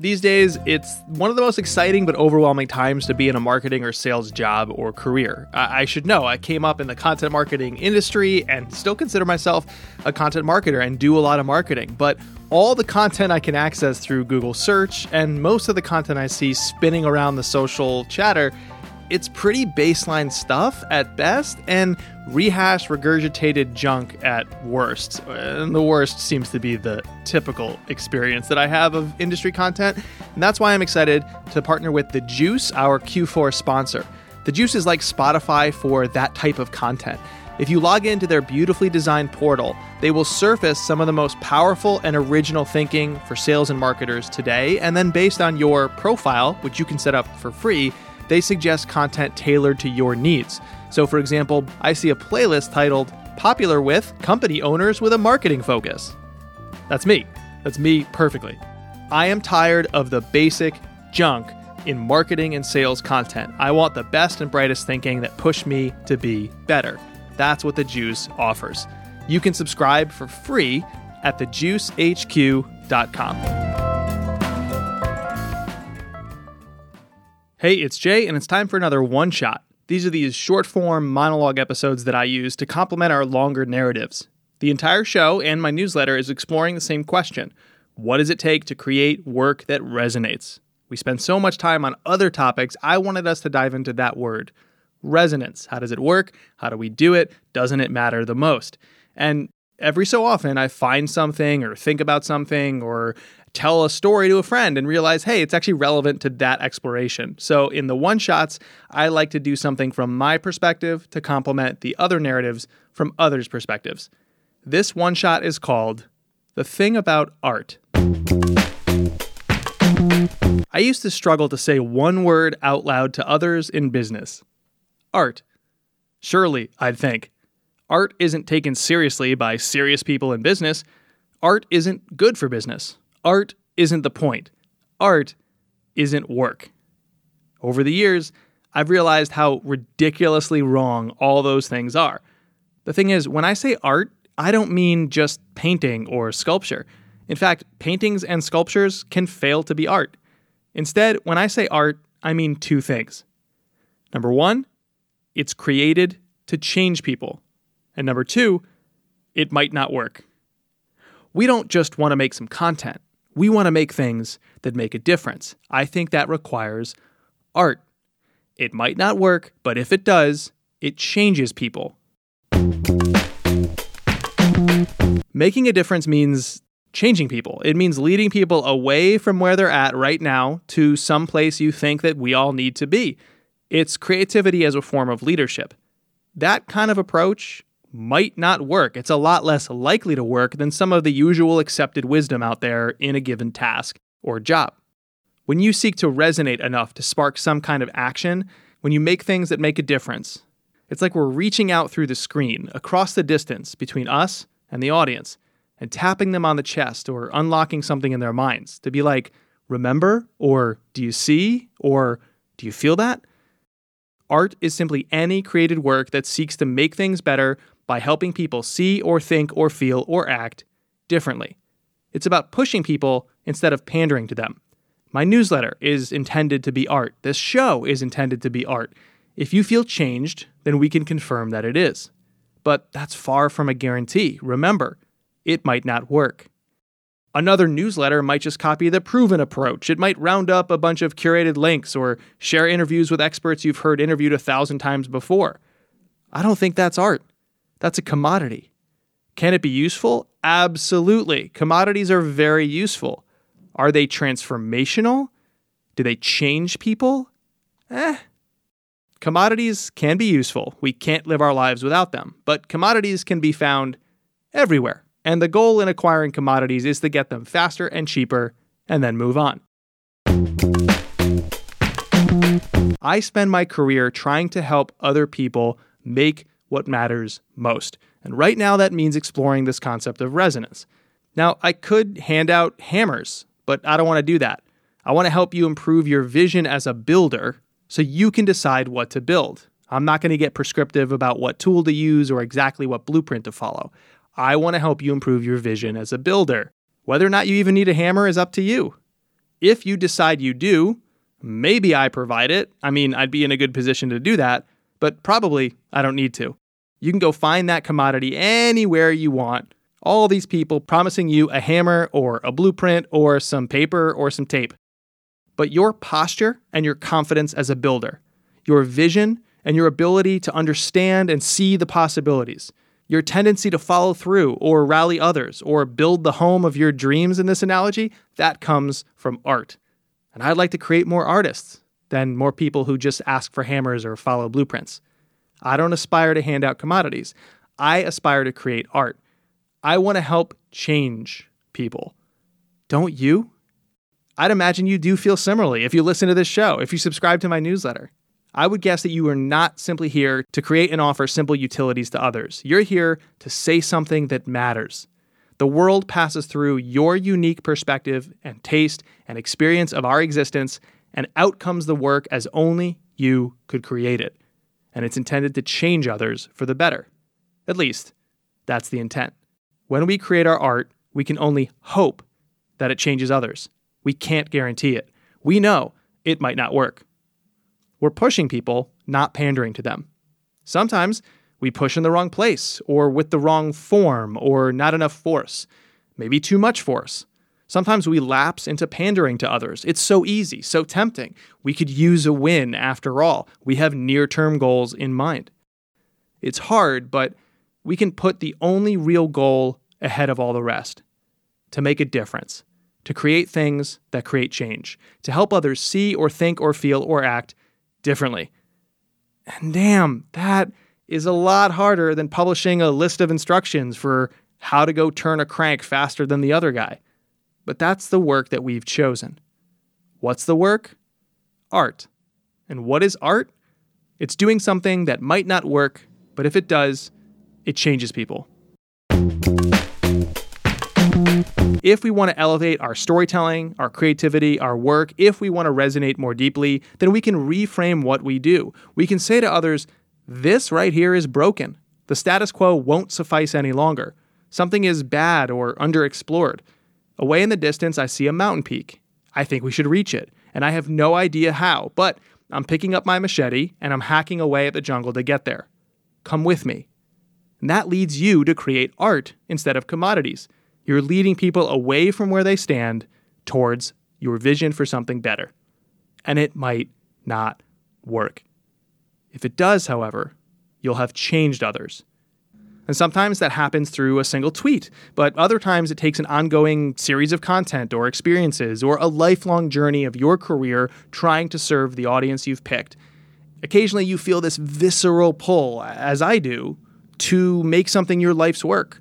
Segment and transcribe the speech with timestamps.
[0.00, 3.40] These days, it's one of the most exciting but overwhelming times to be in a
[3.40, 5.46] marketing or sales job or career.
[5.52, 9.66] I, should know, I came up in the content marketing industry and still consider myself
[10.06, 11.96] a content marketer and do a lot of marketing.
[11.98, 12.18] But
[12.48, 16.28] all the content I can access through Google search and most of the content I
[16.28, 18.52] see spinning around the social chatter
[19.10, 21.96] it's pretty baseline stuff at best and
[22.28, 25.20] rehashed, regurgitated junk at worst.
[25.26, 29.98] And the worst seems to be the typical experience that I have of industry content.
[30.34, 34.06] And that's why I'm excited to partner with The Juice, our Q4 sponsor.
[34.44, 37.20] The Juice is like Spotify for that type of content.
[37.58, 41.38] If you log into their beautifully designed portal, they will surface some of the most
[41.40, 44.78] powerful and original thinking for sales and marketers today.
[44.78, 47.92] And then, based on your profile, which you can set up for free,
[48.30, 50.60] they suggest content tailored to your needs.
[50.90, 55.60] So, for example, I see a playlist titled Popular with Company Owners with a Marketing
[55.60, 56.14] Focus.
[56.88, 57.26] That's me.
[57.64, 58.56] That's me perfectly.
[59.10, 60.74] I am tired of the basic
[61.12, 61.50] junk
[61.86, 63.52] in marketing and sales content.
[63.58, 67.00] I want the best and brightest thinking that push me to be better.
[67.36, 68.86] That's what the Juice offers.
[69.26, 70.84] You can subscribe for free
[71.24, 73.69] at thejuicehq.com.
[77.60, 79.64] Hey, it's Jay, and it's time for another one shot.
[79.86, 84.28] These are these short form monologue episodes that I use to complement our longer narratives.
[84.60, 87.52] The entire show and my newsletter is exploring the same question
[87.96, 90.60] What does it take to create work that resonates?
[90.88, 94.16] We spend so much time on other topics, I wanted us to dive into that
[94.16, 94.52] word
[95.02, 95.66] resonance.
[95.66, 96.32] How does it work?
[96.56, 97.30] How do we do it?
[97.52, 98.78] Doesn't it matter the most?
[99.14, 103.16] And every so often, I find something or think about something or
[103.52, 107.34] tell a story to a friend and realize, hey, it's actually relevant to that exploration.
[107.38, 108.58] So in the one shots,
[108.90, 113.48] I like to do something from my perspective to complement the other narratives from others'
[113.48, 114.10] perspectives.
[114.64, 116.06] This one shot is called
[116.54, 117.78] The Thing About Art.
[120.72, 124.42] I used to struggle to say one word out loud to others in business
[125.12, 125.42] art.
[126.20, 127.32] Surely, I'd think.
[127.90, 130.84] Art isn't taken seriously by serious people in business.
[131.42, 132.96] Art isn't good for business.
[133.24, 134.50] Art isn't the point.
[135.00, 135.34] Art
[135.96, 136.70] isn't work.
[137.60, 138.32] Over the years,
[138.72, 142.22] I've realized how ridiculously wrong all those things are.
[142.84, 146.86] The thing is, when I say art, I don't mean just painting or sculpture.
[147.28, 150.16] In fact, paintings and sculptures can fail to be art.
[150.74, 153.24] Instead, when I say art, I mean two things.
[154.14, 154.66] Number one,
[155.34, 157.42] it's created to change people.
[157.96, 158.62] And number two,
[159.34, 160.24] it might not work.
[161.32, 163.00] We don't just want to make some content.
[163.34, 165.54] We want to make things that make a difference.
[165.70, 166.94] I think that requires
[167.54, 167.80] art.
[168.56, 171.96] It might not work, but if it does, it changes people.
[175.32, 176.60] Making a difference means
[176.92, 177.62] changing people.
[177.64, 181.70] It means leading people away from where they're at right now to some place you
[181.70, 183.16] think that we all need to be.
[183.70, 185.74] It's creativity as a form of leadership.
[186.34, 188.96] That kind of approach might not work.
[188.96, 192.60] It's a lot less likely to work than some of the usual accepted wisdom out
[192.60, 194.74] there in a given task or job.
[195.46, 198.48] When you seek to resonate enough to spark some kind of action,
[198.80, 200.42] when you make things that make a difference,
[200.88, 204.90] it's like we're reaching out through the screen across the distance between us and the
[204.90, 205.38] audience
[205.78, 209.32] and tapping them on the chest or unlocking something in their minds to be like,
[209.68, 212.20] remember, or do you see, or
[212.56, 213.24] do you feel that?
[214.28, 217.58] Art is simply any created work that seeks to make things better
[217.90, 220.62] by helping people see or think or feel or act
[221.08, 221.56] differently.
[222.12, 224.60] It's about pushing people instead of pandering to them.
[225.10, 227.16] My newsletter is intended to be art.
[227.22, 228.92] This show is intended to be art.
[229.34, 232.12] If you feel changed, then we can confirm that it is.
[232.62, 234.38] But that's far from a guarantee.
[234.40, 234.96] Remember,
[235.44, 236.46] it might not work.
[237.34, 239.90] Another newsletter might just copy the proven approach.
[239.90, 243.78] It might round up a bunch of curated links or share interviews with experts you've
[243.78, 245.58] heard interviewed a thousand times before.
[246.32, 247.24] I don't think that's art.
[247.80, 248.72] That's a commodity.
[249.36, 250.28] Can it be useful?
[250.44, 251.48] Absolutely.
[251.48, 253.24] Commodities are very useful.
[253.74, 255.28] Are they transformational?
[255.96, 257.30] Do they change people?
[257.90, 258.18] Eh.
[259.20, 260.74] Commodities can be useful.
[260.80, 262.36] We can't live our lives without them.
[262.44, 263.96] But commodities can be found
[264.52, 265.04] everywhere.
[265.24, 268.54] And the goal in acquiring commodities is to get them faster and cheaper
[268.88, 269.60] and then move on.
[273.02, 277.98] I spend my career trying to help other people make what matters most.
[278.24, 280.86] And right now, that means exploring this concept of resonance.
[281.36, 284.62] Now, I could hand out hammers, but I don't want to do that.
[285.04, 288.88] I want to help you improve your vision as a builder so you can decide
[288.88, 289.68] what to build.
[289.88, 293.44] I'm not going to get prescriptive about what tool to use or exactly what blueprint
[293.44, 293.90] to follow.
[294.36, 296.72] I want to help you improve your vision as a builder.
[297.04, 298.94] Whether or not you even need a hammer is up to you.
[299.60, 300.98] If you decide you do,
[301.42, 302.72] maybe I provide it.
[302.82, 304.66] I mean, I'd be in a good position to do that,
[305.00, 306.56] but probably I don't need to.
[307.00, 309.74] You can go find that commodity anywhere you want.
[310.02, 314.46] All these people promising you a hammer or a blueprint or some paper or some
[314.46, 314.74] tape.
[315.56, 318.20] But your posture and your confidence as a builder,
[318.66, 322.72] your vision and your ability to understand and see the possibilities,
[323.08, 327.38] your tendency to follow through or rally others or build the home of your dreams
[327.38, 329.76] in this analogy, that comes from art.
[330.32, 331.80] And I'd like to create more artists
[332.10, 335.00] than more people who just ask for hammers or follow blueprints.
[335.62, 337.34] I don't aspire to hand out commodities.
[337.78, 339.18] I aspire to create art.
[339.82, 342.14] I want to help change people.
[342.88, 343.50] Don't you?
[344.36, 347.40] I'd imagine you do feel similarly if you listen to this show, if you subscribe
[347.40, 348.10] to my newsletter.
[348.54, 352.10] I would guess that you are not simply here to create and offer simple utilities
[352.10, 352.62] to others.
[352.64, 355.06] You're here to say something that matters.
[355.58, 360.80] The world passes through your unique perspective and taste and experience of our existence,
[361.14, 364.36] and out comes the work as only you could create it.
[364.92, 367.08] And it's intended to change others for the better.
[367.68, 368.12] At least,
[368.66, 369.32] that's the intent.
[369.86, 372.22] When we create our art, we can only hope
[372.78, 373.68] that it changes others.
[374.02, 375.10] We can't guarantee it.
[375.42, 375.92] We know
[376.24, 377.02] it might not work.
[378.00, 380.08] We're pushing people, not pandering to them.
[380.64, 381.22] Sometimes
[381.60, 385.66] we push in the wrong place, or with the wrong form, or not enough force,
[386.16, 387.26] maybe too much force.
[387.70, 389.84] Sometimes we lapse into pandering to others.
[389.84, 391.36] It's so easy, so tempting.
[391.62, 393.48] We could use a win after all.
[393.64, 395.52] We have near term goals in mind.
[396.42, 397.34] It's hard, but
[397.84, 401.04] we can put the only real goal ahead of all the rest
[401.70, 402.64] to make a difference,
[403.04, 407.22] to create things that create change, to help others see or think or feel or
[407.22, 407.54] act
[408.02, 408.50] differently.
[409.46, 410.72] And damn, that
[411.06, 415.38] is a lot harder than publishing a list of instructions for how to go turn
[415.38, 416.98] a crank faster than the other guy.
[417.70, 419.38] But that's the work that we've chosen.
[420.18, 420.96] What's the work?
[421.70, 422.08] Art.
[422.68, 423.52] And what is art?
[424.18, 427.12] It's doing something that might not work, but if it does,
[427.64, 428.48] it changes people.
[431.84, 435.72] If we want to elevate our storytelling, our creativity, our work, if we want to
[435.72, 438.74] resonate more deeply, then we can reframe what we do.
[438.96, 439.86] We can say to others,
[440.26, 441.78] this right here is broken.
[442.08, 444.16] The status quo won't suffice any longer.
[444.48, 446.62] Something is bad or underexplored.
[447.20, 449.00] Away in the distance, I see a mountain peak.
[449.34, 452.18] I think we should reach it, and I have no idea how, but
[452.50, 455.68] I'm picking up my machete and I'm hacking away at the jungle to get there.
[456.24, 456.88] Come with me.
[457.60, 460.48] And that leads you to create art instead of commodities.
[460.84, 463.06] You're leading people away from where they stand
[463.44, 465.52] towards your vision for something better.
[466.24, 466.88] And it might
[467.24, 467.62] not
[468.04, 468.42] work.
[469.30, 470.34] If it does, however,
[470.80, 472.04] you'll have changed others.
[472.90, 476.96] And sometimes that happens through a single tweet, but other times it takes an ongoing
[476.96, 481.94] series of content or experiences or a lifelong journey of your career trying to serve
[481.94, 482.96] the audience you've picked.
[483.62, 486.76] Occasionally you feel this visceral pull, as I do,
[487.18, 489.00] to make something your life's work.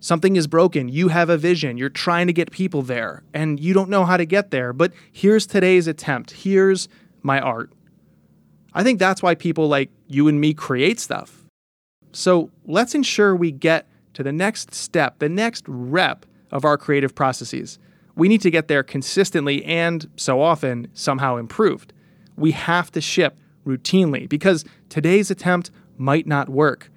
[0.00, 0.88] Something is broken.
[0.88, 1.76] You have a vision.
[1.76, 4.72] You're trying to get people there, and you don't know how to get there.
[4.72, 6.32] But here's today's attempt.
[6.32, 6.88] Here's
[7.22, 7.70] my art.
[8.74, 11.39] I think that's why people like you and me create stuff.
[12.12, 17.14] So let's ensure we get to the next step, the next rep of our creative
[17.14, 17.78] processes.
[18.16, 21.92] We need to get there consistently and so often somehow improved.
[22.36, 26.90] We have to ship routinely because today's attempt might not work.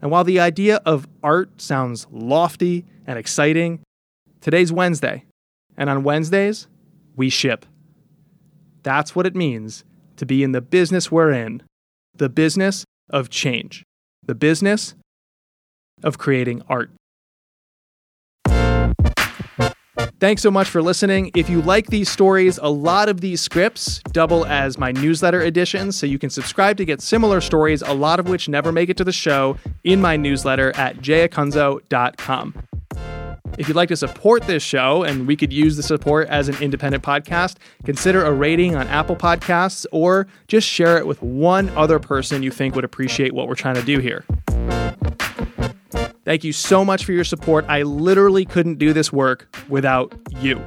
[0.00, 3.80] And while the idea of art sounds lofty and exciting,
[4.40, 5.24] today's Wednesday.
[5.76, 6.68] And on Wednesdays,
[7.16, 7.66] we ship.
[8.82, 9.84] That's what it means
[10.16, 11.62] to be in the business we're in
[12.14, 13.84] the business of change,
[14.24, 14.94] the business
[16.02, 16.90] of creating art.
[20.22, 21.32] Thanks so much for listening.
[21.34, 25.96] If you like these stories, a lot of these scripts double as my newsletter editions,
[25.96, 28.96] so you can subscribe to get similar stories, a lot of which never make it
[28.98, 32.54] to the show, in my newsletter at jayacunzo.com.
[33.58, 36.56] If you'd like to support this show, and we could use the support as an
[36.62, 41.98] independent podcast, consider a rating on Apple Podcasts or just share it with one other
[41.98, 44.24] person you think would appreciate what we're trying to do here.
[46.24, 47.64] Thank you so much for your support.
[47.68, 50.62] I literally couldn't do this work without you.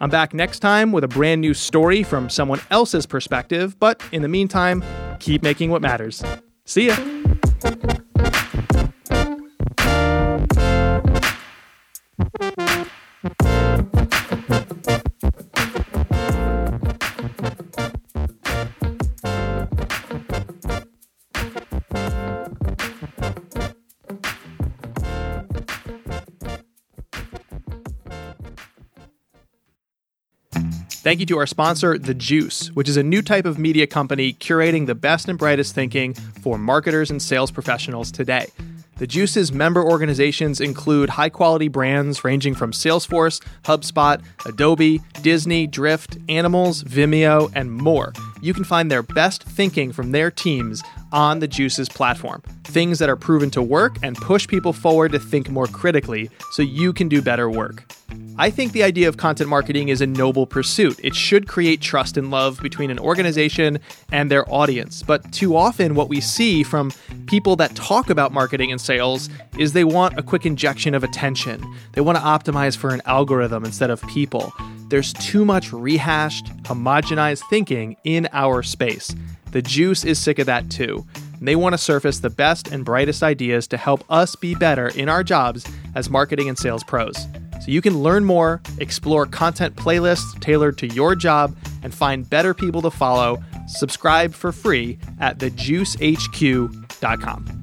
[0.00, 4.22] I'm back next time with a brand new story from someone else's perspective, but in
[4.22, 4.82] the meantime,
[5.20, 6.22] keep making what matters.
[6.64, 6.96] See ya.
[31.02, 34.34] Thank you to our sponsor, The Juice, which is a new type of media company
[34.34, 38.48] curating the best and brightest thinking for marketers and sales professionals today.
[38.98, 46.18] The Juice's member organizations include high quality brands ranging from Salesforce, HubSpot, Adobe, Disney, Drift,
[46.28, 48.12] Animals, Vimeo, and more.
[48.42, 50.82] You can find their best thinking from their teams
[51.12, 52.42] on the Juice's platform.
[52.64, 56.62] Things that are proven to work and push people forward to think more critically so
[56.62, 57.84] you can do better work.
[58.38, 60.98] I think the idea of content marketing is a noble pursuit.
[61.02, 63.78] It should create trust and love between an organization
[64.10, 65.02] and their audience.
[65.02, 66.92] But too often, what we see from
[67.26, 69.28] people that talk about marketing and sales
[69.58, 71.62] is they want a quick injection of attention.
[71.92, 74.52] They want to optimize for an algorithm instead of people.
[74.90, 79.14] There's too much rehashed, homogenized thinking in our space.
[79.52, 81.06] The juice is sick of that too.
[81.40, 85.08] They want to surface the best and brightest ideas to help us be better in
[85.08, 87.14] our jobs as marketing and sales pros.
[87.60, 92.52] So you can learn more, explore content playlists tailored to your job, and find better
[92.52, 93.38] people to follow.
[93.68, 97.59] Subscribe for free at thejuicehq.com.